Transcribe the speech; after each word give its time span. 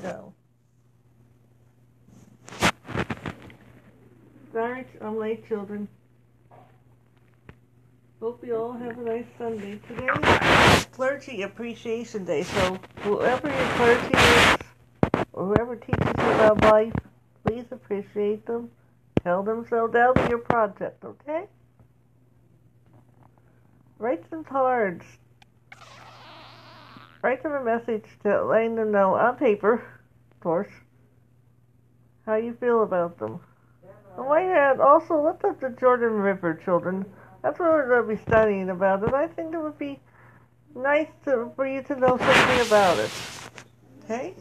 go. 0.00 0.32
Sorry, 4.52 4.84
I'm 5.00 5.16
late, 5.18 5.46
children. 5.46 5.88
Hope 8.20 8.44
you 8.44 8.56
all 8.56 8.72
have 8.72 8.98
a 8.98 9.02
nice 9.02 9.24
Sunday. 9.38 9.80
Today 9.88 10.08
is 10.76 10.84
Clergy 10.86 11.42
Appreciation 11.42 12.24
Day, 12.24 12.42
so 12.42 12.78
whoever 13.00 13.48
your 13.48 13.68
clergy 13.76 14.14
is, 14.14 14.56
or 15.32 15.46
whoever 15.46 15.76
teaches 15.76 16.06
you 16.06 16.30
about 16.32 16.60
life, 16.64 16.92
please 17.46 17.64
appreciate 17.70 18.44
them. 18.46 18.70
Tell 19.22 19.42
them 19.42 19.64
so. 19.70 19.88
That'll 19.88 20.14
be 20.14 20.28
your 20.28 20.38
project, 20.38 21.04
okay? 21.04 21.44
Write 23.98 24.24
some 24.28 24.44
cards. 24.44 25.04
Write 27.22 27.42
them 27.42 27.52
a 27.52 27.62
message 27.62 28.04
to 28.22 28.44
letting 28.44 28.76
them 28.76 28.92
know 28.92 29.14
on 29.14 29.36
paper, 29.36 29.74
of 29.74 30.40
course, 30.40 30.70
how 32.24 32.36
you 32.36 32.54
feel 32.54 32.82
about 32.82 33.18
them. 33.18 33.40
And 34.16 34.28
my 34.28 34.40
hand, 34.40 34.80
also 34.80 35.22
look 35.22 35.44
up 35.44 35.60
the 35.60 35.70
Jordan 35.78 36.12
River, 36.12 36.54
children. 36.64 37.04
That's 37.42 37.58
what 37.58 37.68
we're 37.68 37.88
going 37.88 38.16
to 38.16 38.22
be 38.22 38.30
studying 38.30 38.70
about, 38.70 39.02
and 39.02 39.14
I 39.14 39.26
think 39.26 39.54
it 39.54 39.58
would 39.58 39.78
be 39.78 40.00
nice 40.74 41.08
to, 41.24 41.50
for 41.56 41.66
you 41.66 41.82
to 41.82 41.96
know 41.96 42.16
something 42.16 42.66
about 42.66 42.98
it. 42.98 43.10
Okay? 44.04 44.34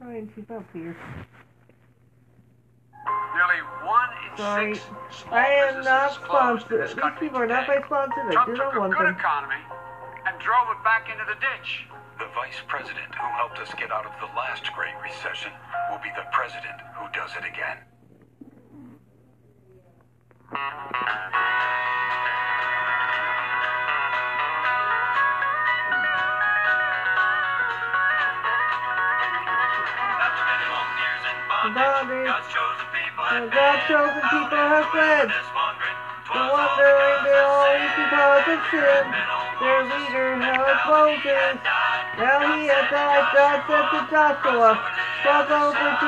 I'm 0.00 0.06
trying 0.06 0.28
to 0.28 0.34
keep 0.34 0.50
up 0.50 0.64
here. 0.72 0.96
Nearly 3.34 3.60
one 3.84 4.08
in 4.30 4.36
Sorry. 4.36 4.74
six 4.74 4.86
small 5.10 5.34
I 5.34 5.46
am 5.46 5.66
businesses 5.76 5.86
not 5.86 6.10
is 6.12 6.18
closed 6.18 6.62
in 6.62 6.68
sponsored. 6.68 6.80
this 6.80 6.94
These 6.94 7.20
people 7.20 7.38
are 7.38 7.46
not 7.46 7.68
my 7.68 7.74
today. 7.76 7.86
sponsor. 7.86 8.20
I 8.20 8.32
Trump 8.32 8.56
took 8.56 8.74
a 8.74 8.88
good 8.88 9.06
them. 9.06 9.16
economy 9.16 9.62
and 10.26 10.34
drove 10.40 10.68
it 10.72 10.82
back 10.84 11.08
into 11.08 11.24
the 11.28 11.38
ditch. 11.40 11.86
The 12.18 12.26
vice 12.34 12.60
president 12.66 13.14
who 13.14 13.26
helped 13.36 13.58
us 13.58 13.72
get 13.76 13.92
out 13.92 14.06
of 14.06 14.12
the 14.20 14.26
last 14.36 14.72
Great 14.72 14.96
Recession 15.02 15.52
will 15.90 16.00
be 16.02 16.08
the 16.16 16.24
president 16.32 16.80
who 16.96 17.06
does 17.12 17.30
it 17.36 17.44
again. 17.44 17.76
And 32.06 33.50
God's 33.50 33.82
chosen 33.90 34.22
people 34.30 34.62
have 34.62 34.86
fled. 34.94 35.26
The 35.26 36.38
wandering, 36.38 37.18
they 37.26 37.38
always 37.42 37.90
because 37.98 38.46
of 38.46 38.60
sin. 38.70 39.04
Their 39.58 39.82
leader, 39.90 40.38
it 40.38 40.78
Moses. 40.86 41.58
Now 42.14 42.46
he 42.54 42.70
has 42.70 42.86
died, 42.94 43.26
God 43.34 43.58
said 43.66 43.86
to 43.90 44.00
Joshua, 44.06 44.78
cross 45.26 45.50
over 45.50 45.74
to 45.74 46.06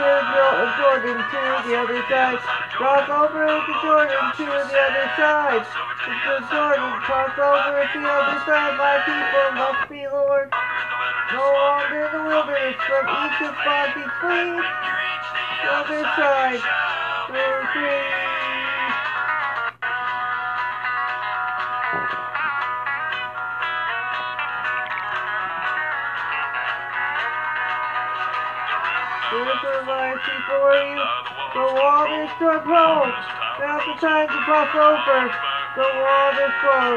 Jordan 0.78 1.18
to 1.18 1.40
the 1.66 1.74
other 1.82 2.02
side. 2.06 2.38
Cross 2.78 3.10
over 3.10 3.42
to 3.58 3.74
Jordan 3.82 4.24
to 4.38 4.44
the 4.46 4.78
other 4.78 5.08
side. 5.18 5.66
To 5.66 6.34
Jordan, 6.46 6.92
cross 7.02 7.34
over 7.42 7.82
to 7.90 7.98
the 7.98 8.06
other 8.06 8.38
side. 8.46 8.78
My 8.78 9.02
people 9.02 9.50
must 9.58 9.90
be 9.90 10.06
Lord. 10.06 10.46
No 11.34 11.42
longer 11.42 12.06
in 12.06 12.12
the 12.14 12.22
wilderness 12.22 12.78
from 12.86 13.02
Egypt's 13.02 13.58
bondage 13.66 14.14
flee. 14.22 14.97
The 15.62 15.70
other 15.70 16.02
side. 16.16 16.62
A 17.18 17.32
you. 30.94 31.02
The 31.54 31.66
waters 31.74 32.30
turn 32.38 32.60
cold. 32.62 33.12
Now's 33.60 33.84
the 33.84 33.94
time 34.00 34.28
to 34.28 34.40
cross 34.44 34.72
over. 34.74 35.20
The 35.76 35.86
waters 35.98 36.54
flow. 36.62 36.94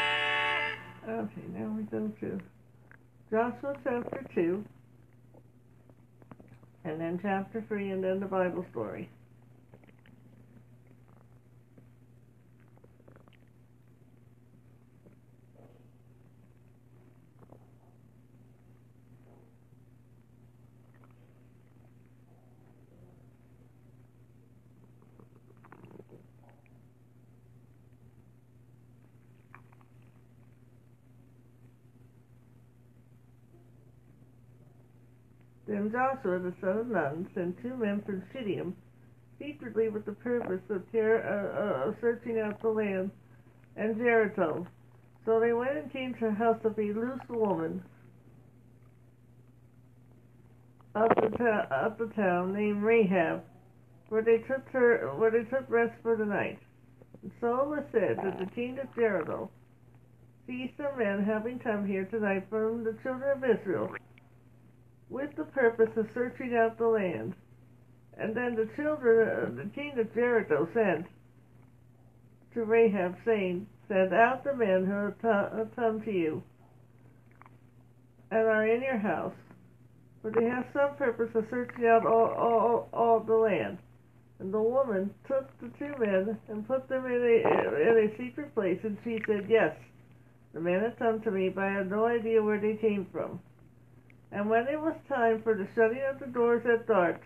Joshua 3.31 3.75
chapter 3.83 4.25
2, 4.35 4.63
and 6.83 7.01
then 7.01 7.19
chapter 7.21 7.63
3, 7.67 7.91
and 7.91 8.03
then 8.03 8.19
the 8.19 8.25
Bible 8.25 8.65
story. 8.71 9.09
Then 35.71 35.89
Joshua 35.89 36.37
the 36.37 36.53
son 36.59 36.79
of 36.79 36.87
Nun 36.87 37.29
sent 37.33 37.61
two 37.61 37.77
men 37.77 38.01
from 38.05 38.21
Shittim, 38.33 38.75
secretly 39.39 39.87
with 39.87 40.03
the 40.05 40.11
purpose 40.11 40.59
of, 40.69 40.83
uh, 40.93 40.99
uh, 40.99 41.87
of 41.87 41.95
searching 42.01 42.41
out 42.41 42.61
the 42.61 42.67
land 42.67 43.09
and 43.77 43.95
Jericho. 43.95 44.67
So 45.25 45.39
they 45.39 45.53
went 45.53 45.77
and 45.77 45.93
came 45.93 46.13
to 46.15 46.25
the 46.25 46.31
house 46.31 46.59
of 46.65 46.77
a 46.77 46.81
loose 46.81 47.21
woman 47.29 47.81
of 50.93 51.07
the, 51.15 51.37
ta- 51.37 51.67
of 51.71 51.97
the 51.97 52.07
town 52.17 52.53
named 52.53 52.83
Rahab, 52.83 53.41
where 54.09 54.23
they 54.23 54.39
took 54.39 54.67
her 54.73 55.09
where 55.15 55.31
they 55.31 55.49
took 55.49 55.69
rest 55.69 55.93
for 56.03 56.17
the 56.17 56.25
night. 56.25 56.59
And 57.21 57.31
so 57.39 57.61
it 57.61 57.67
was 57.69 57.85
said 57.93 58.17
that 58.17 58.39
the 58.39 58.51
king 58.53 58.77
of 58.77 58.93
Jericho 58.93 59.49
seized 60.45 60.73
some 60.75 60.99
men 60.99 61.23
having 61.23 61.59
come 61.59 61.87
here 61.87 62.03
tonight 62.03 62.47
from 62.49 62.83
the 62.83 62.97
children 63.03 63.37
of 63.37 63.57
Israel 63.57 63.95
with 65.11 65.35
the 65.35 65.43
purpose 65.43 65.89
of 65.97 66.07
searching 66.13 66.55
out 66.55 66.77
the 66.77 66.87
land. 66.87 67.35
And 68.17 68.35
then 68.35 68.55
the 68.55 68.69
children 68.81 69.49
of 69.49 69.55
the 69.57 69.69
king 69.75 69.93
of 69.99 70.13
Jericho 70.13 70.67
sent 70.73 71.05
to 72.53 72.63
Rahab, 72.63 73.15
saying, 73.25 73.67
Send 73.87 74.13
out 74.13 74.43
the 74.43 74.55
men 74.55 74.85
who 74.85 75.27
have 75.27 75.75
come 75.75 76.01
to 76.03 76.11
you 76.11 76.41
and 78.31 78.47
are 78.47 78.65
in 78.65 78.81
your 78.81 78.97
house, 78.97 79.33
for 80.21 80.31
they 80.31 80.45
have 80.45 80.65
some 80.71 80.95
purpose 80.95 81.29
of 81.35 81.45
searching 81.49 81.85
out 81.85 82.05
all, 82.05 82.33
all, 82.37 82.89
all 82.93 83.19
the 83.19 83.33
land. 83.33 83.77
And 84.39 84.53
the 84.53 84.61
woman 84.61 85.13
took 85.27 85.49
the 85.59 85.69
two 85.77 85.93
men 85.99 86.39
and 86.47 86.65
put 86.65 86.87
them 86.87 87.05
in 87.05 87.11
a, 87.11 87.99
in 87.99 88.09
a 88.09 88.17
secret 88.17 88.55
place, 88.55 88.79
and 88.83 88.97
she 89.03 89.19
said, 89.27 89.47
Yes, 89.49 89.75
the 90.53 90.61
men 90.61 90.81
have 90.81 90.97
come 90.97 91.21
to 91.21 91.31
me, 91.31 91.49
but 91.49 91.65
I 91.65 91.73
have 91.73 91.87
no 91.87 92.05
idea 92.05 92.41
where 92.41 92.59
they 92.59 92.77
came 92.79 93.05
from. 93.11 93.41
And 94.31 94.49
when 94.49 94.67
it 94.67 94.79
was 94.79 94.95
time 95.09 95.41
for 95.41 95.55
the 95.55 95.67
shutting 95.75 96.01
of 96.09 96.19
the 96.19 96.27
doors 96.27 96.65
at 96.65 96.87
dark, 96.87 97.21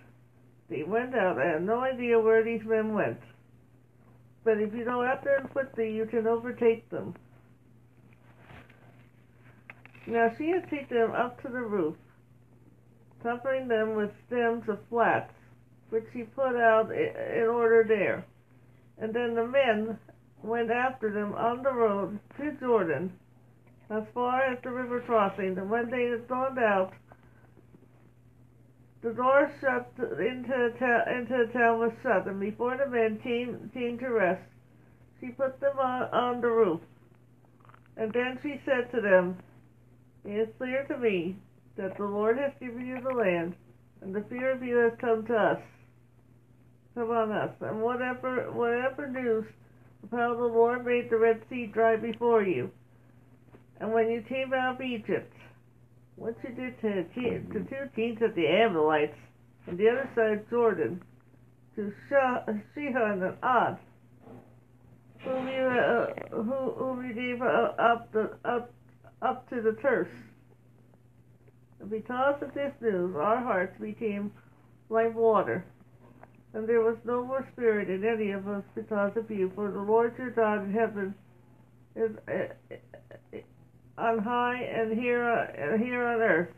they 0.69 0.83
went 0.83 1.15
out. 1.15 1.39
I 1.39 1.45
have 1.45 1.61
no 1.61 1.79
idea 1.81 2.19
where 2.19 2.43
these 2.43 2.65
men 2.65 2.93
went. 2.93 3.19
But 4.43 4.59
if 4.59 4.73
you 4.73 4.85
go 4.85 5.03
out 5.03 5.23
there 5.23 5.37
and 5.37 5.49
quickly, 5.49 5.91
you 5.91 6.05
can 6.05 6.27
overtake 6.27 6.89
them. 6.89 7.15
Now 10.07 10.31
she 10.37 10.49
had 10.49 10.69
taken 10.69 10.97
them 10.97 11.11
up 11.11 11.41
to 11.41 11.47
the 11.47 11.61
roof, 11.61 11.95
covering 13.23 13.67
them 13.67 13.95
with 13.95 14.11
stems 14.27 14.67
of 14.69 14.79
flax, 14.89 15.33
which 15.89 16.05
she 16.13 16.23
put 16.23 16.55
out 16.55 16.91
in 16.91 17.47
order 17.47 17.83
there. 17.87 18.25
And 18.97 19.13
then 19.13 19.35
the 19.35 19.47
men 19.47 19.97
went 20.43 20.69
after 20.69 21.11
them 21.11 21.33
on 21.33 21.63
the 21.63 21.73
road 21.73 22.19
to 22.37 22.51
Jordan, 22.59 23.11
as 23.89 24.03
far 24.13 24.41
as 24.41 24.57
the 24.63 24.69
river 24.69 25.01
crossing. 25.01 25.57
And 25.57 25.69
when 25.69 25.89
they 25.89 26.05
had 26.05 26.29
out, 26.57 26.93
the 29.01 29.13
door 29.13 29.51
shut 29.61 29.91
into 29.99 30.49
the, 30.49 30.73
ta- 30.79 31.11
into 31.11 31.45
the 31.45 31.53
town 31.53 31.79
was 31.79 31.91
shut, 32.01 32.25
and 32.27 32.39
before 32.39 32.75
the 32.77 32.89
men 32.89 33.19
came, 33.23 33.69
came 33.73 33.99
to 33.99 34.07
rest, 34.07 34.41
she 35.19 35.27
put 35.27 35.59
them 35.59 35.77
on, 35.77 36.03
on 36.11 36.41
the 36.41 36.47
roof. 36.47 36.81
And 37.97 38.11
then 38.11 38.39
she 38.41 38.59
said 38.65 38.91
to 38.91 39.01
them, 39.01 39.37
It 40.25 40.49
is 40.49 40.49
clear 40.57 40.85
to 40.87 40.97
me 40.97 41.35
that 41.77 41.97
the 41.97 42.05
Lord 42.05 42.37
has 42.39 42.51
given 42.59 42.85
you 42.85 42.99
the 43.01 43.13
land, 43.13 43.55
and 44.01 44.13
the 44.13 44.25
fear 44.27 44.51
of 44.51 44.63
you 44.63 44.77
has 44.77 44.93
come 44.99 45.25
to 45.27 45.35
us, 45.35 45.61
come 46.95 47.11
on 47.11 47.31
us. 47.31 47.51
And 47.61 47.81
whatever 47.81 48.51
whatever 48.51 49.07
news 49.07 49.45
of 50.03 50.11
how 50.11 50.35
the 50.35 50.43
Lord 50.43 50.85
made 50.85 51.09
the 51.09 51.17
Red 51.17 51.41
Sea 51.49 51.67
dry 51.67 51.95
before 51.95 52.43
you, 52.43 52.71
and 53.79 53.91
when 53.93 54.09
you 54.09 54.21
came 54.27 54.53
out 54.53 54.75
of 54.75 54.81
Egypt, 54.81 55.33
what 56.15 56.35
you 56.43 56.49
did 56.55 56.79
to, 56.81 57.05
the 57.53 57.59
two 57.69 57.89
kings 57.95 58.21
of 58.21 58.35
the 58.35 58.47
Amalekites 58.47 59.17
on 59.67 59.77
the 59.77 59.89
other 59.89 60.09
side 60.15 60.39
of 60.39 60.49
Jordan, 60.49 61.01
to 61.75 61.91
Sihon 62.73 63.23
and 63.23 63.35
Og, 63.43 63.77
whom 65.23 65.47
you, 65.47 65.63
uh, 65.65 66.07
who, 66.31 66.71
whom 66.71 67.05
you 67.05 67.13
gave 67.13 67.41
uh, 67.41 67.73
up, 67.77 68.11
the, 68.13 68.31
up, 68.45 68.71
up 69.21 69.49
to 69.49 69.61
the 69.61 69.73
Turks. 69.81 70.15
Because 71.89 72.41
of 72.41 72.53
this 72.53 72.71
news, 72.81 73.15
our 73.15 73.37
hearts 73.37 73.79
became 73.79 74.31
like 74.89 75.13
water, 75.13 75.65
and 76.53 76.67
there 76.67 76.81
was 76.81 76.97
no 77.03 77.25
more 77.25 77.45
spirit 77.51 77.89
in 77.89 78.05
any 78.05 78.31
of 78.31 78.47
us 78.47 78.63
because 78.73 79.11
of 79.17 79.29
you. 79.29 79.51
For 79.53 79.69
the 79.69 79.79
Lord 79.79 80.15
your 80.17 80.31
God 80.31 80.63
in 80.63 80.71
heaven 80.71 81.13
is 81.95 82.11
uh, 82.27 83.37
on 83.97 84.19
high 84.19 84.61
and 84.61 84.97
here 84.97 85.23
uh, 85.23 85.77
here 85.77 86.05
on 86.05 86.21
earth. 86.21 86.49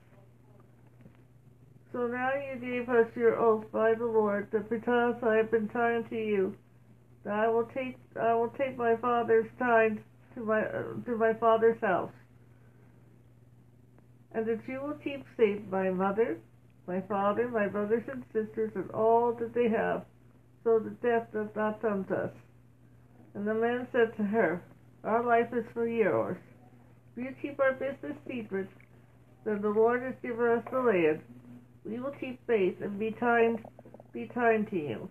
So 1.91 2.07
now 2.07 2.31
you 2.33 2.59
gave 2.59 2.89
us 2.89 3.07
your 3.15 3.39
oath 3.39 3.65
by 3.71 3.93
the 3.93 4.05
Lord 4.05 4.49
that 4.51 4.69
because 4.69 5.15
I 5.23 5.35
have 5.35 5.51
been 5.51 5.69
kind 5.69 6.07
to 6.09 6.15
you, 6.15 6.55
that 7.23 7.33
I 7.33 7.47
will 7.47 7.69
take 7.73 7.97
I 8.19 8.33
will 8.33 8.53
take 8.57 8.77
my 8.77 8.95
father's 8.97 9.47
tithe 9.59 9.97
to 10.35 10.41
my 10.41 10.61
uh, 10.61 10.83
to 11.05 11.17
my 11.17 11.33
father's 11.33 11.79
house, 11.81 12.11
and 14.33 14.45
that 14.45 14.59
you 14.67 14.81
will 14.81 14.97
keep 15.03 15.25
safe 15.37 15.61
my 15.71 15.89
mother, 15.89 16.37
my 16.87 17.01
father, 17.01 17.47
my 17.49 17.67
brothers 17.67 18.03
and 18.11 18.23
sisters, 18.33 18.71
and 18.75 18.89
all 18.91 19.33
that 19.39 19.53
they 19.53 19.69
have, 19.69 20.05
so 20.63 20.79
that 20.79 21.01
death 21.01 21.27
does 21.33 21.49
not 21.55 21.81
come 21.81 22.03
to 22.05 22.15
us. 22.15 22.33
And 23.33 23.47
the 23.47 23.53
man 23.53 23.87
said 23.91 24.17
to 24.17 24.23
her, 24.23 24.61
Our 25.03 25.23
life 25.23 25.53
is 25.53 25.65
for 25.73 25.87
yours. 25.87 26.37
You 27.17 27.33
keep 27.41 27.59
our 27.59 27.73
business 27.73 28.15
secret, 28.27 28.67
then 29.43 29.59
the 29.63 29.69
Lord 29.69 30.03
has 30.03 30.13
given 30.21 30.45
us 30.59 30.63
the 30.71 30.79
land. 30.79 31.21
We 31.83 31.99
will 31.99 32.11
keep 32.11 32.39
faith 32.45 32.75
and 32.79 32.99
be 32.99 33.11
kind, 33.11 33.57
be 34.13 34.29
kind 34.31 34.69
to 34.69 34.75
you. 34.75 35.09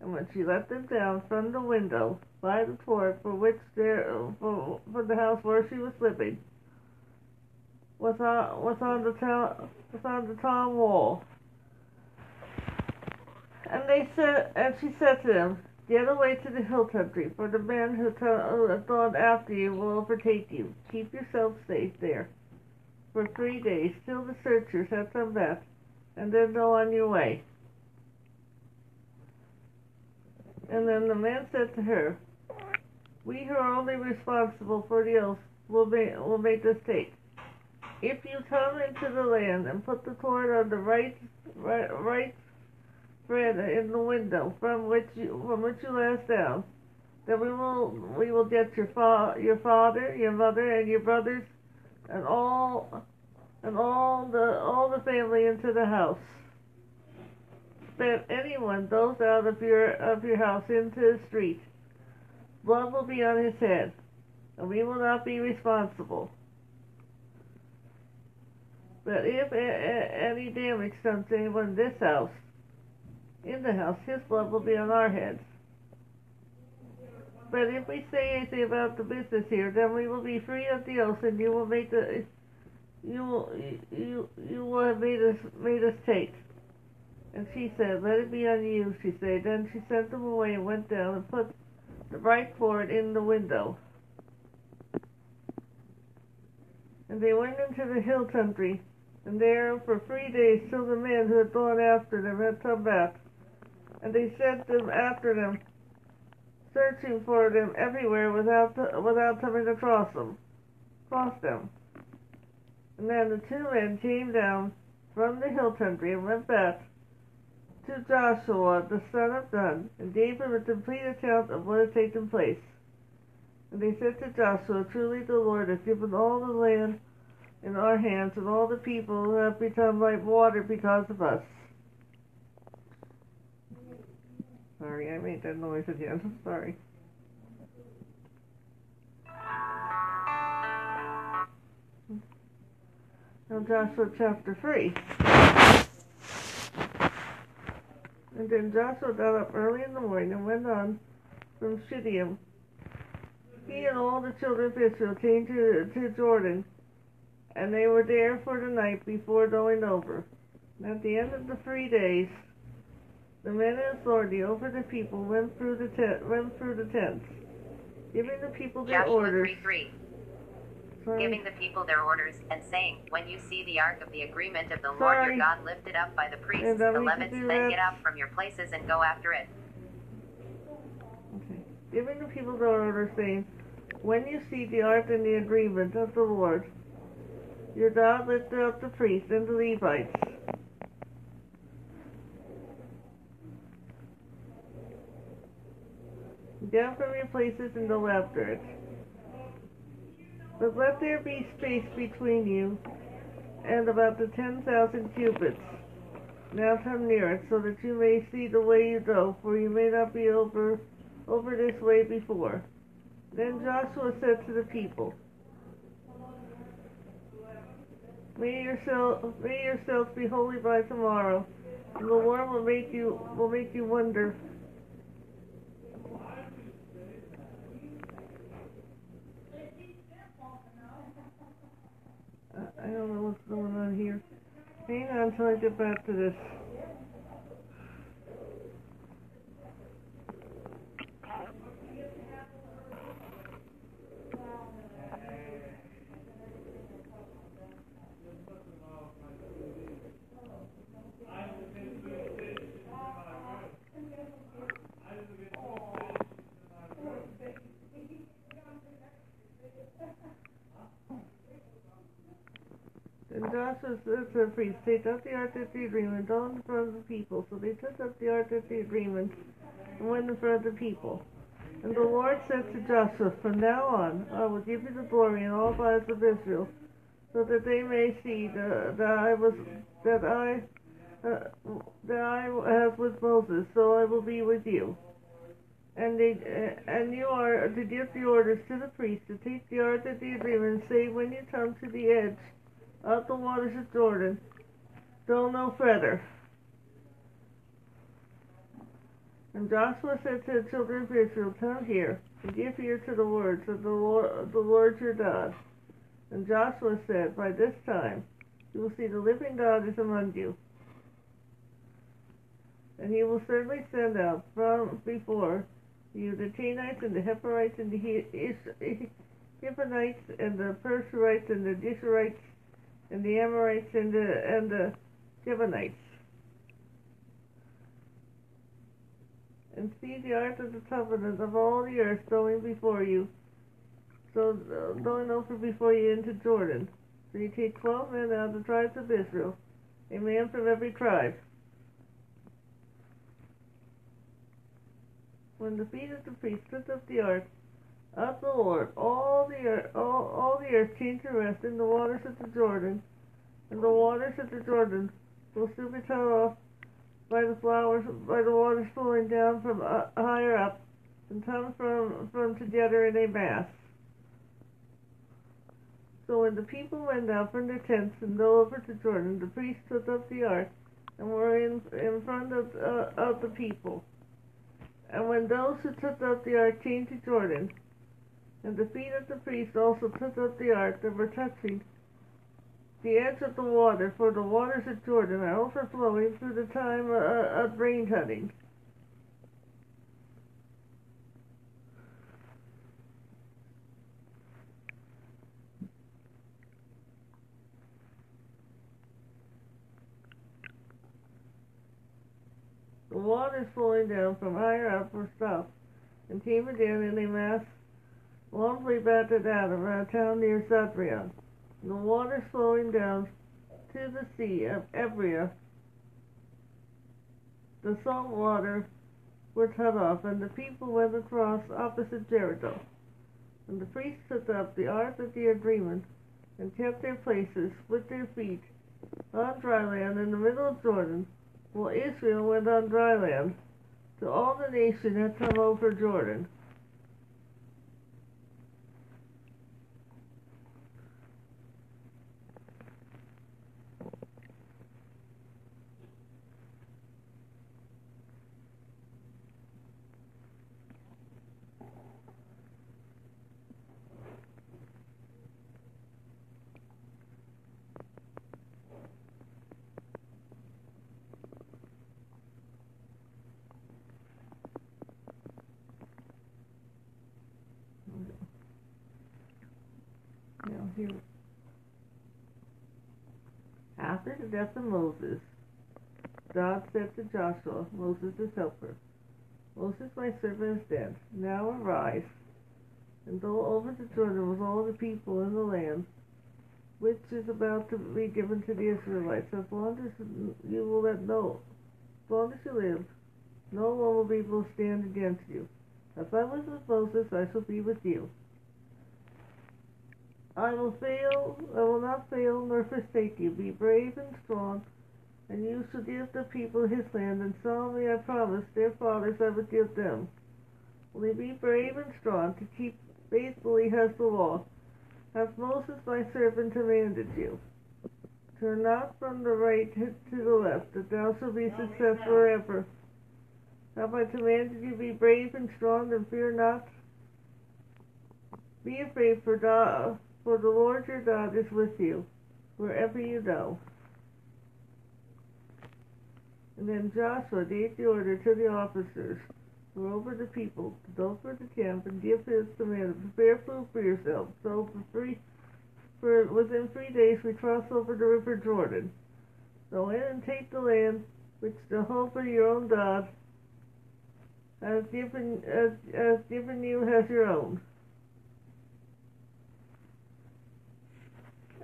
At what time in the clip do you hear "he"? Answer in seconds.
153.68-153.84, 313.12-313.24, 317.98-319.08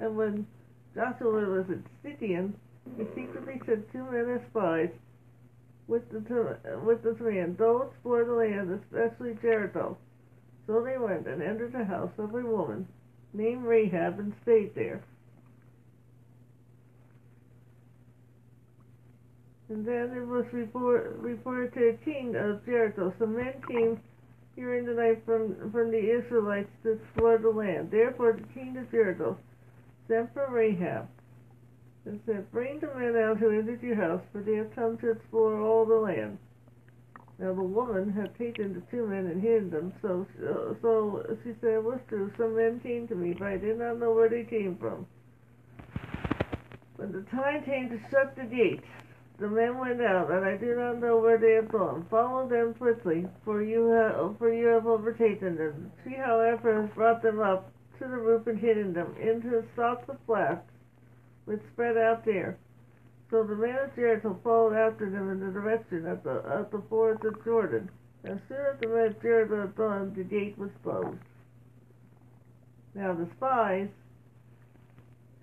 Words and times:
And 0.00 0.16
when 0.16 0.46
Joshua 0.94 1.48
was 1.48 1.66
at 1.70 1.78
Sidon, 2.02 2.54
he 2.96 3.04
secretly 3.14 3.60
sent 3.66 3.90
two 3.92 4.04
men 4.10 4.30
as 4.30 4.40
spies 4.50 4.90
with 5.88 6.08
the 6.10 6.58
with 6.84 7.02
the 7.02 7.14
command, 7.14 7.56
Go 7.56 7.82
explore 7.82 8.24
the 8.24 8.32
land, 8.32 8.70
especially 8.70 9.36
Jericho. 9.40 9.96
So 10.66 10.82
they 10.82 10.98
went 10.98 11.26
and 11.26 11.42
entered 11.42 11.72
the 11.72 11.84
house 11.84 12.12
of 12.18 12.34
a 12.34 12.42
woman 12.42 12.86
named 13.32 13.64
Rahab 13.64 14.18
and 14.18 14.34
stayed 14.42 14.74
there. 14.74 15.02
And 19.70 19.86
then 19.86 20.12
it 20.16 20.26
was 20.26 20.44
report, 20.52 21.16
reported 21.18 21.74
to 21.74 21.92
the 21.92 22.10
king 22.10 22.36
of 22.36 22.64
Jericho. 22.64 23.12
Some 23.18 23.36
men 23.36 23.54
came 23.68 24.00
here 24.56 24.76
in 24.76 24.86
the 24.86 24.94
night 24.94 25.22
from, 25.26 25.70
from 25.70 25.90
the 25.90 25.98
Israelites 25.98 26.70
to 26.82 26.92
explore 26.92 27.38
the 27.38 27.50
land. 27.50 27.90
Therefore 27.90 28.32
the 28.32 28.46
king 28.54 28.76
of 28.76 28.90
Jericho 28.90 29.36
sent 30.08 30.32
for 30.32 30.48
Rahab 30.50 31.06
and 32.04 32.20
said, 32.26 32.50
Bring 32.50 32.80
the 32.80 32.92
men 32.94 33.16
out 33.16 33.38
who 33.38 33.50
entered 33.50 33.82
your 33.82 33.94
house, 33.94 34.22
for 34.32 34.40
they 34.40 34.56
have 34.56 34.74
come 34.74 34.96
to 34.98 35.10
explore 35.10 35.60
all 35.60 35.84
the 35.84 35.94
land. 35.94 36.38
Now 37.38 37.54
the 37.54 37.62
woman 37.62 38.10
had 38.10 38.36
taken 38.36 38.74
the 38.74 38.82
two 38.90 39.06
men 39.06 39.26
and 39.26 39.40
hid 39.40 39.70
them, 39.70 39.92
so 40.02 40.26
so, 40.82 41.24
she 41.44 41.52
said, 41.60 41.84
was 41.84 42.00
true. 42.08 42.32
Some 42.36 42.56
men 42.56 42.80
came 42.80 43.06
to 43.08 43.14
me, 43.14 43.34
but 43.38 43.46
I 43.46 43.56
did 43.58 43.78
not 43.78 43.98
know 43.98 44.12
where 44.12 44.28
they 44.28 44.42
came 44.42 44.76
from. 44.76 45.06
When 46.96 47.12
the 47.12 47.22
time 47.30 47.62
came 47.62 47.90
to 47.90 48.00
shut 48.10 48.34
the 48.34 48.42
gate, 48.42 48.82
the 49.38 49.46
men 49.46 49.78
went 49.78 50.00
out, 50.00 50.32
and 50.32 50.44
I 50.44 50.56
do 50.56 50.74
not 50.74 50.98
know 50.98 51.18
where 51.18 51.38
they 51.38 51.52
have 51.52 51.68
gone. 51.68 52.06
Follow 52.10 52.48
them 52.48 52.74
quickly, 52.74 53.24
for 53.44 53.62
you 53.62 53.86
have 53.90 54.36
for 54.38 54.52
you 54.52 54.66
have 54.66 54.88
overtaken 54.88 55.56
them. 55.56 55.92
She, 56.02 56.14
however, 56.14 56.82
has 56.82 56.90
brought 56.96 57.22
them 57.22 57.38
up 57.38 57.70
to 57.98 58.04
the 58.04 58.16
roof 58.16 58.46
and 58.46 58.58
hidden 58.58 58.92
them 58.92 59.14
into 59.20 59.50
the 59.50 59.64
stocks 59.74 60.08
of 60.08 60.16
flax 60.26 60.62
which 61.44 61.60
spread 61.72 61.96
out 61.96 62.24
there. 62.24 62.58
So 63.30 63.42
the 63.42 63.56
men 63.56 63.76
of 63.78 63.94
Jericho 63.94 64.38
followed 64.42 64.74
after 64.74 65.10
them 65.10 65.30
in 65.30 65.40
the 65.40 65.52
direction 65.52 66.06
of 66.06 66.22
the 66.22 66.30
of 66.30 66.70
the 66.70 66.82
fords 66.88 67.24
of 67.24 67.42
Jordan. 67.44 67.90
As 68.24 68.38
soon 68.48 68.58
as 68.72 68.80
the 68.80 68.88
men 68.88 69.06
of 69.08 69.22
Jericho 69.22 69.60
had 69.62 69.76
gone, 69.76 70.14
the 70.16 70.24
gate 70.24 70.58
was 70.58 70.70
closed. 70.82 71.18
Now 72.94 73.14
the 73.14 73.28
spies 73.36 73.88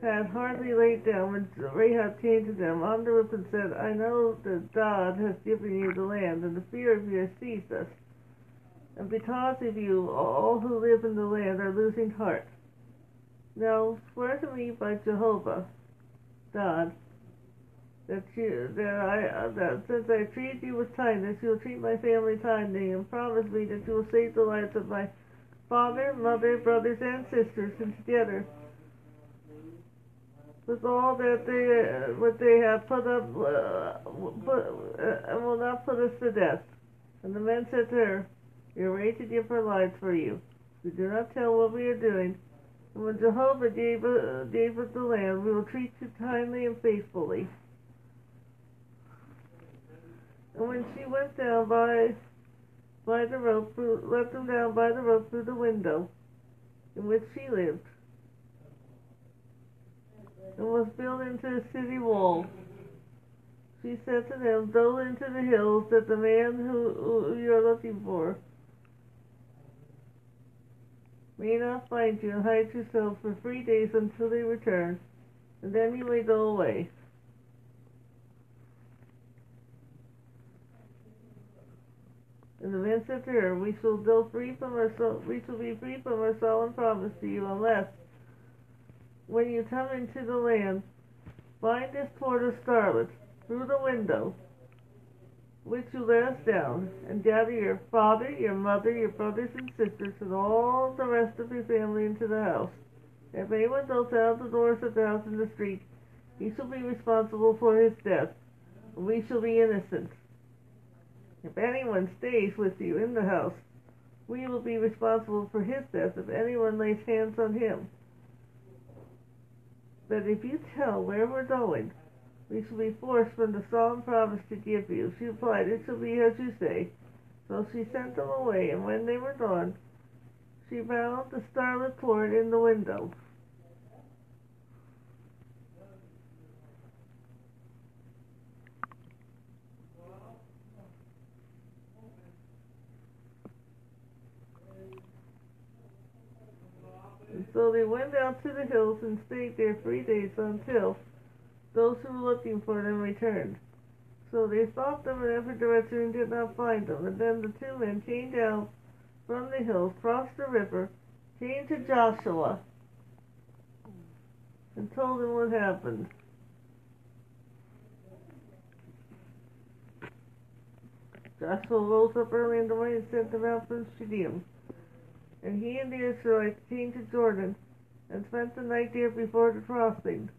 had 0.01 0.27
hardly 0.27 0.73
laid 0.73 1.05
down 1.05 1.31
when 1.31 1.49
Rahab 1.55 2.21
came 2.21 2.45
to 2.45 2.53
them 2.53 2.83
on 2.83 3.03
the 3.03 3.11
roof 3.11 3.33
and 3.33 3.45
said, 3.49 3.73
I 3.73 3.93
know 3.93 4.37
that 4.43 4.73
God 4.73 5.17
has 5.17 5.35
given 5.45 5.79
you 5.79 5.93
the 5.93 6.03
land, 6.03 6.43
and 6.43 6.55
the 6.55 6.63
fear 6.69 6.97
of 6.97 7.09
you 7.09 7.19
has 7.19 7.29
seized 7.39 7.71
us. 7.71 7.87
And 8.97 9.09
because 9.09 9.57
of 9.61 9.77
you, 9.77 10.09
all 10.11 10.59
who 10.59 10.79
live 10.79 11.03
in 11.03 11.15
the 11.15 11.25
land 11.25 11.59
are 11.59 11.73
losing 11.73 12.11
heart. 12.11 12.47
Now 13.55 13.97
swear 14.13 14.37
to 14.37 14.51
me 14.53 14.71
by 14.71 14.95
Jehovah, 15.05 15.65
God, 16.53 16.91
that 18.07 18.23
you 18.35 18.69
that 18.75 18.85
I 18.85 19.47
that 19.47 19.81
since 19.87 20.09
I 20.09 20.23
treat 20.33 20.61
you 20.61 20.75
with 20.75 20.95
kindness, 20.95 21.37
you 21.41 21.49
will 21.49 21.59
treat 21.59 21.79
my 21.79 21.97
family 21.97 22.37
kindly, 22.37 22.91
and 22.91 23.09
promise 23.09 23.45
me 23.51 23.65
that 23.65 23.83
you 23.87 23.93
will 23.93 24.07
save 24.11 24.35
the 24.35 24.43
lives 24.43 24.75
of 24.75 24.87
my 24.87 25.07
father, 25.67 26.13
mother, 26.13 26.57
brothers, 26.57 26.99
and 27.01 27.25
sisters, 27.25 27.73
and 27.79 27.95
together 27.97 28.45
with 30.67 30.83
all 30.83 31.15
that 31.15 31.45
they 31.45 32.11
uh, 32.11 32.19
what 32.19 32.39
they 32.39 32.57
have 32.59 32.87
put 32.87 33.07
up, 33.07 33.23
uh, 33.35 33.99
put, 34.45 34.65
uh, 34.99 35.31
and 35.31 35.45
will 35.45 35.57
not 35.57 35.85
put 35.85 35.99
us 35.99 36.11
to 36.19 36.31
death. 36.31 36.61
And 37.23 37.35
the 37.35 37.39
men 37.39 37.67
said 37.71 37.89
to 37.89 37.95
her, 37.95 38.27
We 38.75 38.83
are 38.83 38.91
ready 38.91 39.13
to 39.13 39.23
give 39.23 39.49
our 39.51 39.63
lives 39.63 39.93
for 39.99 40.13
you. 40.13 40.41
We 40.83 40.91
do 40.91 41.07
not 41.07 41.33
tell 41.33 41.55
what 41.55 41.71
we 41.71 41.87
are 41.87 41.97
doing. 41.97 42.37
And 42.93 43.03
when 43.05 43.19
Jehovah 43.19 43.69
gave, 43.69 44.03
uh, 44.03 44.43
gave 44.45 44.77
us 44.77 44.87
the 44.93 45.01
land, 45.01 45.43
we 45.43 45.53
will 45.53 45.63
treat 45.63 45.93
you 46.01 46.11
kindly 46.19 46.65
and 46.65 46.75
faithfully. 46.81 47.47
And 50.57 50.67
when 50.67 50.85
she 50.95 51.05
went 51.05 51.37
down 51.37 51.67
by 51.67 52.15
by 53.05 53.25
the 53.25 53.37
rope, 53.37 53.73
let 53.77 54.33
them 54.33 54.47
down 54.47 54.73
by 54.73 54.89
the 54.89 55.01
rope 55.01 55.29
through 55.29 55.43
the 55.43 55.53
window 55.53 56.09
in 56.95 57.05
which 57.05 57.21
she 57.35 57.47
lived 57.49 57.85
and 60.57 60.65
was 60.65 60.87
built 60.97 61.21
into 61.21 61.61
the 61.61 61.63
city 61.71 61.99
wall. 61.99 62.45
She 63.81 63.99
said 64.05 64.27
to 64.31 64.39
them, 64.39 64.71
Go 64.71 64.97
into 64.97 65.25
the 65.31 65.41
hills 65.41 65.85
that 65.91 66.07
the 66.07 66.17
man 66.17 66.55
who, 66.55 66.93
who 67.27 67.37
you're 67.37 67.69
looking 67.69 68.01
for 68.03 68.37
may 71.37 71.57
not 71.57 71.89
find 71.89 72.21
you, 72.21 72.31
and 72.31 72.43
hide 72.43 72.73
yourself 72.73 73.17
for 73.21 73.35
three 73.41 73.63
days 73.63 73.89
until 73.93 74.29
they 74.29 74.41
return, 74.41 74.99
and 75.61 75.73
then 75.73 75.97
you 75.97 76.05
may 76.05 76.21
go 76.23 76.49
away. 76.49 76.89
And 82.61 82.73
the 82.73 82.79
man 82.79 83.03
said 83.05 83.23
to 83.25 83.31
her, 83.31 83.55
We 83.55 83.75
shall 83.81 83.97
go 83.97 84.27
free 84.31 84.55
from 84.55 84.73
our 84.73 84.91
so- 84.97 85.21
we 85.27 85.41
shall 85.45 85.57
be 85.57 85.75
free 85.75 86.01
from 86.01 86.19
our 86.19 86.35
solemn 86.39 86.73
promise 86.73 87.11
to 87.21 87.27
you, 87.27 87.45
unless 87.45 87.85
when 89.27 89.51
you 89.51 89.63
come 89.69 89.89
into 89.89 90.25
the 90.25 90.35
land, 90.35 90.81
find 91.61 91.93
this 91.93 92.09
cord 92.19 92.43
of 92.43 92.55
scarlet 92.63 93.09
through 93.45 93.67
the 93.67 93.77
window, 93.83 94.33
which 95.65 95.85
you 95.93 96.05
let 96.05 96.23
us 96.23 96.37
down, 96.45 96.89
and 97.09 97.23
gather 97.23 97.51
your 97.51 97.81
father, 97.91 98.29
your 98.29 98.53
mother, 98.53 98.91
your 98.91 99.09
brothers 99.09 99.49
and 99.57 99.69
sisters, 99.75 100.13
and 100.21 100.31
all 100.31 100.93
the 100.95 101.03
rest 101.03 101.39
of 101.39 101.51
your 101.51 101.63
family 101.63 102.05
into 102.05 102.27
the 102.27 102.41
house. 102.41 102.69
If 103.33 103.51
anyone 103.51 103.87
goes 103.87 104.13
out 104.13 104.41
the 104.41 104.49
doors 104.49 104.81
of 104.83 104.93
the 104.93 105.05
house 105.05 105.23
in 105.25 105.37
the 105.37 105.49
street, 105.55 105.81
he 106.37 106.53
shall 106.55 106.67
be 106.67 106.77
responsible 106.77 107.57
for 107.59 107.81
his 107.81 107.93
death, 108.03 108.29
we 108.95 109.25
shall 109.27 109.41
be 109.41 109.59
innocent. 109.59 110.09
If 111.43 111.57
anyone 111.57 112.09
stays 112.19 112.53
with 112.57 112.79
you 112.79 112.97
in 113.03 113.13
the 113.13 113.23
house, 113.23 113.53
we 114.27 114.47
will 114.47 114.61
be 114.61 114.77
responsible 114.77 115.49
for 115.51 115.63
his 115.63 115.83
death 115.91 116.13
if 116.17 116.29
anyone 116.29 116.77
lays 116.77 116.97
hands 117.05 117.37
on 117.39 117.53
him. 117.53 117.89
But 120.07 120.27
if 120.27 120.43
you 120.43 120.59
tell 120.75 121.01
where 121.01 121.25
we're 121.25 121.43
going, 121.43 121.91
we 122.55 122.63
shall 122.69 122.77
be 122.77 122.95
forced 123.01 123.35
from 123.35 123.51
the 123.51 123.65
solemn 123.69 124.01
promise 124.03 124.39
to 124.47 124.55
give 124.55 124.89
you. 124.89 125.13
She 125.19 125.25
replied, 125.25 125.67
It 125.67 125.81
shall 125.85 125.97
be 125.97 126.21
as 126.21 126.39
you 126.39 126.53
say. 126.57 126.87
So 127.49 127.67
she 127.73 127.83
sent 127.91 128.15
them 128.15 128.29
away, 128.29 128.69
and 128.69 128.85
when 128.85 129.05
they 129.05 129.17
were 129.17 129.35
gone, 129.37 129.75
she 130.69 130.79
bound 130.79 131.31
the 131.31 131.43
scarlet 131.51 131.97
cord 131.97 132.33
in 132.33 132.51
the 132.51 132.57
window. 132.57 133.11
And 147.33 147.45
so 147.51 147.73
they 147.73 147.83
went 147.83 148.15
out 148.15 148.41
to 148.43 148.53
the 148.53 148.63
hills 148.63 148.99
and 149.01 149.19
stayed 149.27 149.57
there 149.57 149.77
three 149.83 150.03
days 150.03 150.29
until 150.37 150.95
those 151.75 151.97
who 152.01 152.13
were 152.13 152.31
looking 152.31 152.61
for 152.61 152.81
them 152.81 152.99
returned. 152.99 153.57
So 154.31 154.47
they 154.47 154.67
sought 154.73 155.03
them 155.03 155.23
in 155.23 155.31
every 155.31 155.57
direction 155.57 155.99
and 155.99 156.13
did 156.13 156.29
not 156.29 156.57
find 156.57 156.87
them. 156.87 157.05
And 157.05 157.19
then 157.19 157.41
the 157.41 157.53
two 157.59 157.77
men 157.77 158.01
came 158.05 158.31
down 158.31 158.67
from 159.27 159.49
the 159.51 159.63
hills, 159.63 159.93
crossed 160.01 160.35
the 160.37 160.45
river, 160.49 160.89
came 161.39 161.67
to 161.67 161.77
Joshua, 161.87 162.59
and 164.75 164.93
told 164.93 165.21
him 165.21 165.33
what 165.33 165.51
happened. 165.51 166.07
Joshua 171.39 171.79
rose 171.79 172.15
up 172.15 172.33
early 172.33 172.59
in 172.59 172.67
the 172.67 172.75
morning 172.75 172.97
and 172.97 173.07
sent 173.11 173.31
them 173.31 173.45
out 173.45 173.67
from 173.67 173.85
Shittim. 173.97 174.43
And 175.43 175.61
he 175.61 175.77
and 175.77 175.91
the 175.91 176.17
Israelites 176.17 176.59
came 176.69 176.91
to 176.93 177.03
Jordan 177.11 177.55
and 178.09 178.25
spent 178.29 178.55
the 178.55 178.61
night 178.61 178.93
there 178.93 179.09
before 179.09 179.51
the 179.51 179.59
crossing. 179.61 180.29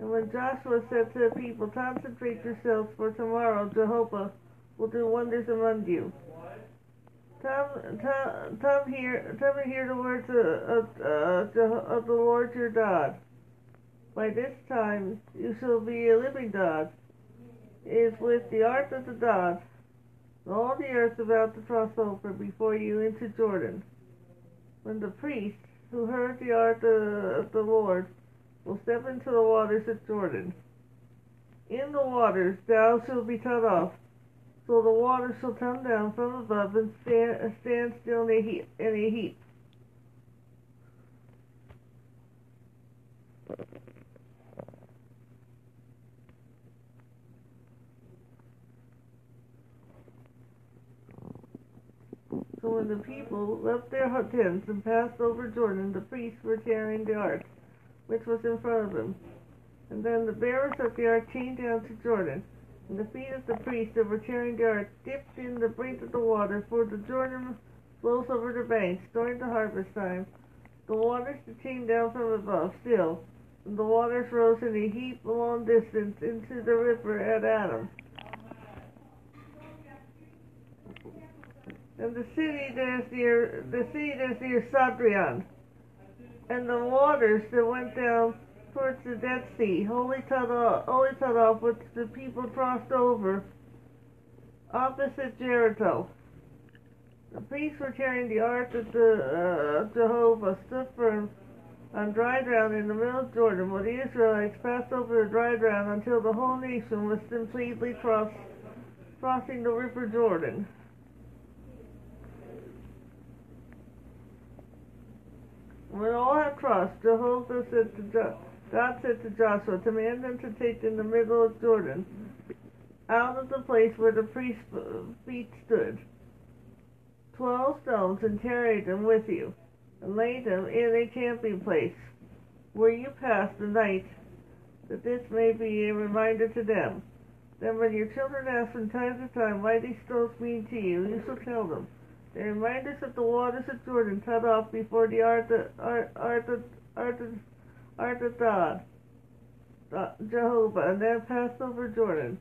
And 0.00 0.10
when 0.10 0.32
Joshua 0.32 0.80
said 0.88 1.12
to 1.12 1.28
the 1.28 1.40
people, 1.40 1.68
Concentrate 1.68 2.42
yourselves, 2.42 2.88
for 2.96 3.10
tomorrow 3.12 3.70
Jehovah 3.72 4.32
will 4.78 4.88
do 4.88 5.06
wonders 5.06 5.46
among 5.48 5.86
you. 5.86 6.10
Come, 7.42 7.98
come, 8.00 8.58
come 8.60 8.92
here, 8.92 9.36
come 9.38 9.56
hear 9.70 9.86
the 9.86 9.94
words 9.94 10.28
of, 10.28 10.88
of, 11.00 11.56
of 11.56 12.06
the 12.06 12.12
Lord 12.12 12.54
your 12.54 12.70
God. 12.70 13.16
By 14.14 14.30
this 14.30 14.52
time 14.68 15.20
you 15.38 15.54
shall 15.60 15.80
be 15.80 16.08
a 16.08 16.18
living 16.18 16.50
God. 16.50 16.90
It 17.84 18.14
is 18.14 18.20
with 18.20 18.50
the 18.50 18.62
ark 18.62 18.92
of 18.92 19.06
the 19.06 19.12
God. 19.12 19.60
All 20.50 20.76
the 20.78 20.88
earth 20.88 21.18
about 21.18 21.54
to 21.54 21.60
cross 21.62 21.90
over 21.98 22.32
before 22.32 22.74
you 22.74 23.00
into 23.00 23.28
Jordan. 23.36 23.82
When 24.82 24.98
the 24.98 25.08
priest 25.08 25.56
who 25.90 26.06
heard 26.06 26.38
the 26.40 26.52
ark 26.52 26.78
of 26.78 27.52
the 27.52 27.60
Lord 27.60 28.06
will 28.64 28.78
step 28.82 29.06
into 29.08 29.30
the 29.30 29.42
waters 29.42 29.88
of 29.88 30.06
Jordan. 30.06 30.52
In 31.68 31.92
the 31.92 32.02
waters 32.04 32.58
thou 32.66 33.02
shalt 33.06 33.26
be 33.26 33.38
cut 33.38 33.64
off, 33.64 33.92
so 34.66 34.82
the 34.82 34.90
water 34.90 35.36
shall 35.40 35.52
come 35.52 35.82
down 35.82 36.12
from 36.12 36.34
above 36.34 36.76
and 36.76 36.92
stand, 37.02 37.54
stand 37.62 37.94
still 38.02 38.28
in 38.28 38.38
a 38.38 38.42
heap. 38.42 38.68
In 38.78 38.94
a 38.94 39.10
heap. 39.10 39.36
So 52.60 52.68
when 52.68 52.88
the 52.88 52.96
people 52.96 53.58
left 53.62 53.90
their 53.90 54.08
tents 54.30 54.68
and 54.68 54.84
passed 54.84 55.20
over 55.20 55.48
Jordan, 55.48 55.92
the 55.92 56.00
priests 56.00 56.38
were 56.44 56.58
carrying 56.58 57.04
the 57.04 57.14
ark, 57.14 57.42
which 58.10 58.26
was 58.26 58.44
in 58.44 58.58
front 58.58 58.86
of 58.86 58.92
them. 58.92 59.14
And 59.90 60.04
then 60.04 60.26
the 60.26 60.32
bearers 60.32 60.74
of 60.80 60.96
the 60.96 61.06
ark 61.06 61.32
came 61.32 61.54
down 61.54 61.82
to 61.86 61.94
Jordan, 62.02 62.42
and 62.88 62.98
the 62.98 63.04
feet 63.12 63.30
of 63.32 63.46
the 63.46 63.54
priests 63.62 63.94
that 63.94 64.08
were 64.08 64.18
carrying 64.18 64.56
the 64.56 64.64
ark 64.64 64.90
dipped 65.04 65.38
in 65.38 65.60
the 65.60 65.68
brink 65.68 66.02
of 66.02 66.10
the 66.10 66.18
water, 66.18 66.66
for 66.68 66.84
the 66.84 66.98
Jordan 67.06 67.56
flows 68.00 68.26
over 68.28 68.52
the 68.52 68.68
banks 68.68 69.04
during 69.12 69.38
the 69.38 69.46
harvest 69.46 69.94
time. 69.94 70.26
The 70.88 70.96
waters 70.96 71.38
that 71.46 71.62
came 71.62 71.86
down 71.86 72.12
from 72.12 72.32
above 72.32 72.74
still, 72.82 73.22
and 73.64 73.78
the 73.78 73.84
waters 73.84 74.32
rose 74.32 74.58
in 74.62 74.74
a 74.74 74.88
heap 74.90 75.24
a 75.24 75.30
long 75.30 75.64
distance 75.64 76.16
into 76.20 76.62
the 76.62 76.74
river 76.74 77.20
at 77.20 77.44
Adam. 77.44 77.88
and 81.98 82.16
the 82.16 82.24
city 82.34 82.72
that 82.74 83.02
is 83.04 83.12
near 83.12 83.64
the 83.70 83.86
city 83.92 84.14
that 84.16 84.30
is 84.32 84.40
near 84.40 84.66
Sadrian, 84.72 85.44
and 86.50 86.68
the 86.68 86.84
waters 86.84 87.42
that 87.52 87.64
went 87.64 87.94
down 87.94 88.34
towards 88.74 88.98
the 89.04 89.14
Dead 89.16 89.46
Sea, 89.56 89.84
wholly 89.84 90.18
cut 90.28 90.50
off, 90.50 90.84
wholly 90.84 91.10
cut 91.18 91.36
off, 91.36 91.62
which 91.62 91.78
the 91.94 92.06
people 92.06 92.42
crossed 92.42 92.90
over, 92.90 93.44
opposite 94.74 95.38
Jericho. 95.38 96.08
The 97.32 97.40
priests 97.42 97.78
were 97.78 97.92
carrying 97.92 98.28
the 98.28 98.40
ark 98.40 98.74
of 98.74 98.90
the, 98.92 99.88
uh, 99.90 99.94
Jehovah, 99.94 100.58
stood 100.66 100.88
firm 100.96 101.30
on 101.94 102.12
dry 102.12 102.42
ground 102.42 102.74
in 102.74 102.88
the 102.88 102.94
middle 102.94 103.20
of 103.20 103.32
Jordan, 103.32 103.70
while 103.70 103.84
the 103.84 104.04
Israelites 104.04 104.56
passed 104.60 104.92
over 104.92 105.22
the 105.22 105.30
dry 105.30 105.54
ground 105.56 106.02
until 106.02 106.20
the 106.20 106.32
whole 106.32 106.56
nation 106.56 107.08
was 107.08 107.20
completely 107.28 107.94
crossed, 108.00 108.34
crossing 109.20 109.62
the 109.62 109.70
river 109.70 110.08
Jordan. 110.08 110.66
When 115.90 116.14
all 116.14 116.34
had 116.34 116.56
crossed, 116.56 117.02
Jehovah 117.02 117.64
said 117.70 117.96
to 117.96 118.02
jo- 118.12 118.38
God 118.70 119.00
said 119.02 119.22
to 119.22 119.30
Joshua, 119.30 119.78
Command 119.80 120.22
them 120.22 120.38
to 120.38 120.50
take 120.52 120.84
in 120.84 120.96
the 120.96 121.04
middle 121.04 121.44
of 121.44 121.60
Jordan, 121.60 122.06
out 123.08 123.36
of 123.36 123.48
the 123.48 123.62
place 123.62 123.92
where 123.98 124.12
the 124.12 124.22
priest's 124.22 124.62
uh, 124.72 125.02
feet 125.26 125.50
stood, 125.66 125.98
twelve 127.36 127.80
stones, 127.82 128.20
and 128.22 128.40
carry 128.40 128.82
them 128.82 129.02
with 129.02 129.28
you, 129.28 129.52
and 130.00 130.14
lay 130.14 130.40
them 130.44 130.66
in 130.66 130.94
a 130.94 131.12
camping 131.12 131.60
place, 131.60 131.96
where 132.74 132.92
you 132.92 133.08
pass 133.20 133.50
the 133.58 133.66
night, 133.66 134.06
that 134.88 135.02
this 135.02 135.22
may 135.30 135.52
be 135.52 135.88
a 135.88 135.94
reminder 135.94 136.46
to 136.48 136.62
them. 136.62 137.02
Then 137.58 137.78
when 137.78 137.92
your 137.92 138.06
children 138.14 138.46
ask 138.46 138.72
from 138.72 138.90
time 138.90 139.18
to 139.20 139.34
time 139.34 139.60
why 139.60 139.80
these 139.80 139.96
stones 140.06 140.30
mean 140.38 140.66
to 140.70 140.76
you, 140.76 141.08
you 141.08 141.22
shall 141.26 141.36
tell 141.44 141.66
them. 141.66 141.88
They 142.34 142.42
remind 142.42 142.86
us 142.86 143.02
of 143.02 143.14
the 143.14 143.22
waters 143.22 143.64
of 143.68 143.84
Jordan 143.84 144.22
cut 144.24 144.44
off 144.44 144.70
before 144.70 145.08
the 145.08 145.22
ark 145.22 145.50
of, 145.50 145.66
ark, 145.78 146.48
of, 146.48 146.62
ark, 146.96 147.20
of, 147.20 147.34
ark 147.98 148.22
of 148.22 148.38
God, 148.38 148.82
Jehovah, 150.30 150.92
and 150.92 151.02
then 151.02 151.22
passed 151.22 151.60
over 151.60 151.88
Jordan. 151.88 152.38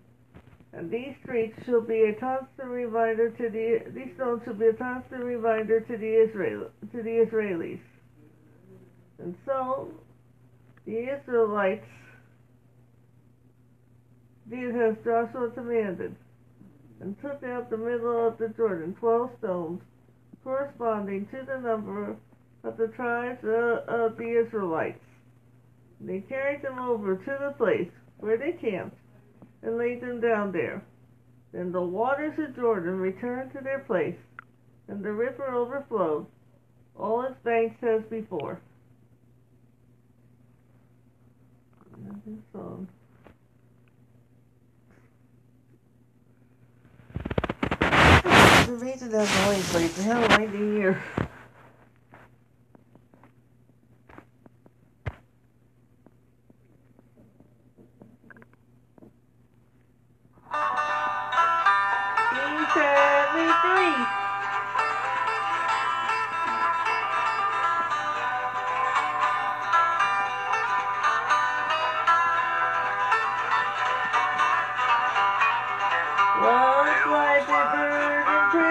And 0.74 0.92
these 0.92 1.16
streets 1.24 1.58
shall 1.66 1.82
be 1.82 2.04
a 2.04 2.14
constant 2.20 2.70
reminder 2.70 3.32
to 3.32 3.50
the 3.50 3.92
these 3.92 4.14
stones 4.16 4.44
shall 4.46 4.54
be 4.54 4.68
a 4.68 4.74
constant 4.74 5.24
reminder 5.24 5.80
to 5.80 5.98
the 5.98 6.24
Israel 6.24 6.70
to 6.92 7.02
the 7.02 7.26
Israelis. 7.26 7.80
And 9.18 9.36
so 9.48 9.92
the 10.86 11.12
Israelites 11.20 11.88
did 14.48 14.76
as 14.76 14.96
Joshua 15.04 15.50
commanded 15.56 16.16
and 17.02 17.16
took 17.22 17.44
out 17.44 17.70
the 17.70 17.78
middle 17.78 18.28
of 18.28 18.38
the 18.38 18.50
Jordan 18.58 18.96
twelve 19.00 19.30
stones, 19.40 19.82
corresponding 20.44 21.28
to 21.32 21.46
the 21.46 21.60
number 21.62 22.16
of 22.64 22.78
the 22.78 22.88
tribes 22.96 23.44
of, 23.44 23.88
of 23.88 24.18
the 24.18 24.44
Israelites. 24.46 25.00
They 26.02 26.20
carried 26.22 26.62
them 26.62 26.80
over 26.80 27.16
to 27.16 27.38
the 27.40 27.54
place 27.58 27.92
where 28.18 28.38
they 28.38 28.54
camped 28.54 28.98
and 29.62 29.78
laid 29.78 30.02
them 30.02 30.22
down 30.22 30.52
there. 30.52 30.84
Then 31.52 31.72
the 31.72 31.82
waters 31.82 32.38
of 32.38 32.56
Jordan 32.56 32.98
returned 33.00 33.52
to 33.54 33.60
their 33.64 33.80
place, 33.80 34.16
and 34.88 35.04
the 35.04 35.12
river 35.12 35.54
overflowed 35.54 36.26
all 36.98 37.24
its 37.24 37.36
banks 37.44 37.82
as 37.84 38.04
before. 38.10 38.62
Song. 42.54 42.88
The 48.70 48.86
reason 48.86 49.10
that 49.10 49.48
noise, 49.48 49.74
but 49.74 49.82
it's 49.82 50.00
hell 50.00 50.22
right 50.22 50.54
in 50.54 50.76
here. 50.76 51.02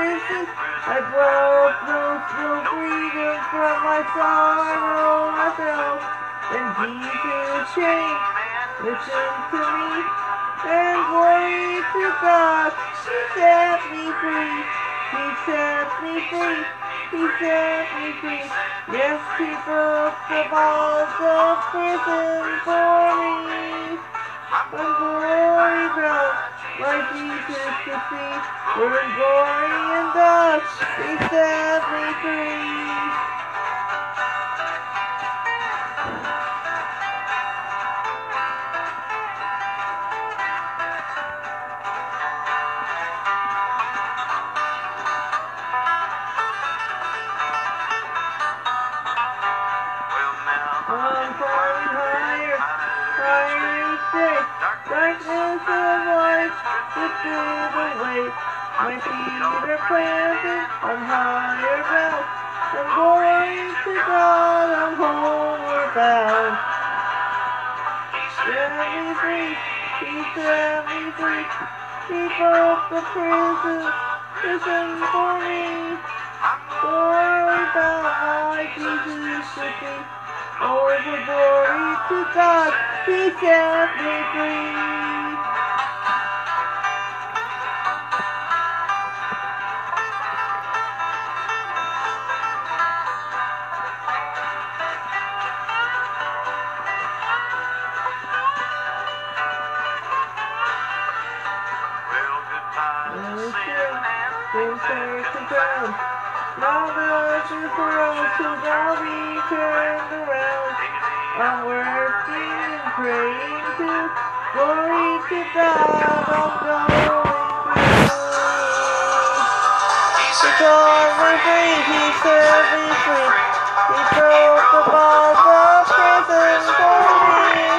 Prison, 0.08 0.48
I 0.88 1.04
no 1.84 2.00
no 2.32 2.64
freedom 2.72 3.36
from 3.52 3.76
my 3.84 4.00
sorrow 4.16 5.36
I 5.36 5.48
felt. 5.52 6.00
Then 6.48 6.64
Jesus 6.80 7.60
changed, 7.76 8.24
listen 8.88 9.32
to 9.52 9.60
me, 9.68 9.92
and 10.64 10.98
glory 11.12 11.84
to 11.92 12.04
God. 12.24 12.72
He 13.04 13.18
set 13.36 13.80
me 13.92 14.04
free, 14.16 14.56
He 15.12 15.24
set 15.44 15.88
me 16.00 16.14
free, 16.32 16.62
He 17.12 17.22
set 17.36 17.84
me 18.00 18.08
free. 18.24 18.48
Yes, 18.88 19.20
He 19.36 19.50
broke 19.68 20.16
the 20.32 20.42
balls 20.48 21.16
of 21.20 21.56
prison 21.68 22.44
for 22.64 23.12
me. 23.44 24.00
When 24.72 24.88
glory 25.00 25.84
fell, 26.00 26.47
like 26.80 27.12
Jesus 27.12 27.74
to 27.86 28.02
see, 28.10 28.34
when 28.80 29.14
glory 29.14 29.92
and 29.98 30.14
dust, 30.14 30.66
set 31.30 31.82
me 31.92 32.14
free. 32.22 33.37
Through 57.22 57.64
the 57.76 57.88
weight. 58.02 58.34
My 58.82 58.94
feet 58.98 59.42
are 59.42 59.80
planted 59.88 60.64
on 60.82 60.98
higher 61.06 61.82
ground. 61.86 62.26
I'm 62.74 62.88
going 62.94 63.74
to 63.84 63.92
God, 64.06 64.68
I'm 64.70 64.94
homeward 64.98 65.90
bound. 65.94 66.54
Set 68.36 68.70
me 68.78 69.14
free, 69.20 69.54
he 70.00 70.14
set 70.34 70.86
me 70.90 71.10
free. 71.18 71.46
He 72.08 72.20
broke 72.38 72.84
the 72.90 73.02
prison, 73.12 73.82
prison 74.40 74.88
for 75.12 75.32
me. 75.40 75.98
Glory 76.82 77.64
my 77.74 78.64
Jesus 78.76 79.46
to 79.54 79.66
thee. 79.80 80.04
Oh, 80.60 80.88
for 81.04 81.18
glory 81.26 81.90
to 82.08 82.18
God, 82.34 82.72
he 83.06 83.30
set 83.40 83.90
me 83.98 84.14
free. 84.32 85.17
Then 104.54 104.80
turn 104.80 105.24
to 105.24 105.40
ground. 105.52 105.94
Now 106.58 106.88
the 106.88 107.04
is 107.52 107.72
around, 107.76 108.28
so 108.38 108.48
now 108.64 108.96
we 108.96 109.40
turned 109.52 110.12
around. 110.24 110.72
I'm 111.36 111.66
working 111.68 112.80
praying 112.96 113.64
to 113.76 113.92
glory 114.56 115.20
to 115.28 115.38
God. 115.52 116.00
I'm 116.32 116.52
going 116.64 116.88
through. 117.04 117.32
The 120.42 120.50
God 120.60 121.10
we 121.20 121.34
free, 121.44 121.74
He 121.92 122.02
set 122.24 122.64
me 122.72 122.86
free. 123.04 123.30
He 123.92 124.00
broke 124.16 124.66
the 124.72 124.82
bonds 124.90 125.44
of 125.44 125.84
prison 125.92 126.60
for 126.78 127.04
me. 127.54 127.70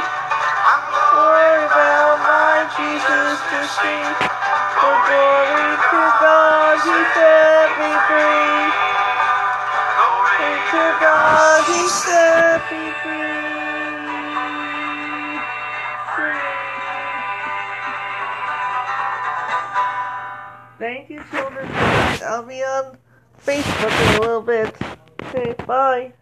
Glory 1.14 1.66
about 1.66 2.18
my 2.24 2.70
Jesus 2.78 3.40
to 3.52 3.60
see. 3.82 4.06
For 4.80 4.96
glory 5.08 5.72
to 5.92 6.02
He 6.84 6.96
set 7.14 7.70
me 7.80 7.92
free. 8.08 8.72
Glory 9.96 10.54
to 10.72 10.84
God, 11.02 11.66
He 11.68 11.88
set 11.90 12.72
me. 12.72 12.84
Free. 16.16 16.40
Thank 20.80 21.10
you, 21.10 21.22
children. 21.32 21.68
I'll 22.24 22.44
be 22.44 22.62
on 22.64 22.98
Facebook 23.46 23.92
in 23.92 24.18
a 24.18 24.22
little 24.22 24.42
bit. 24.42 24.74
Okay, 25.24 25.56
bye. 25.66 26.14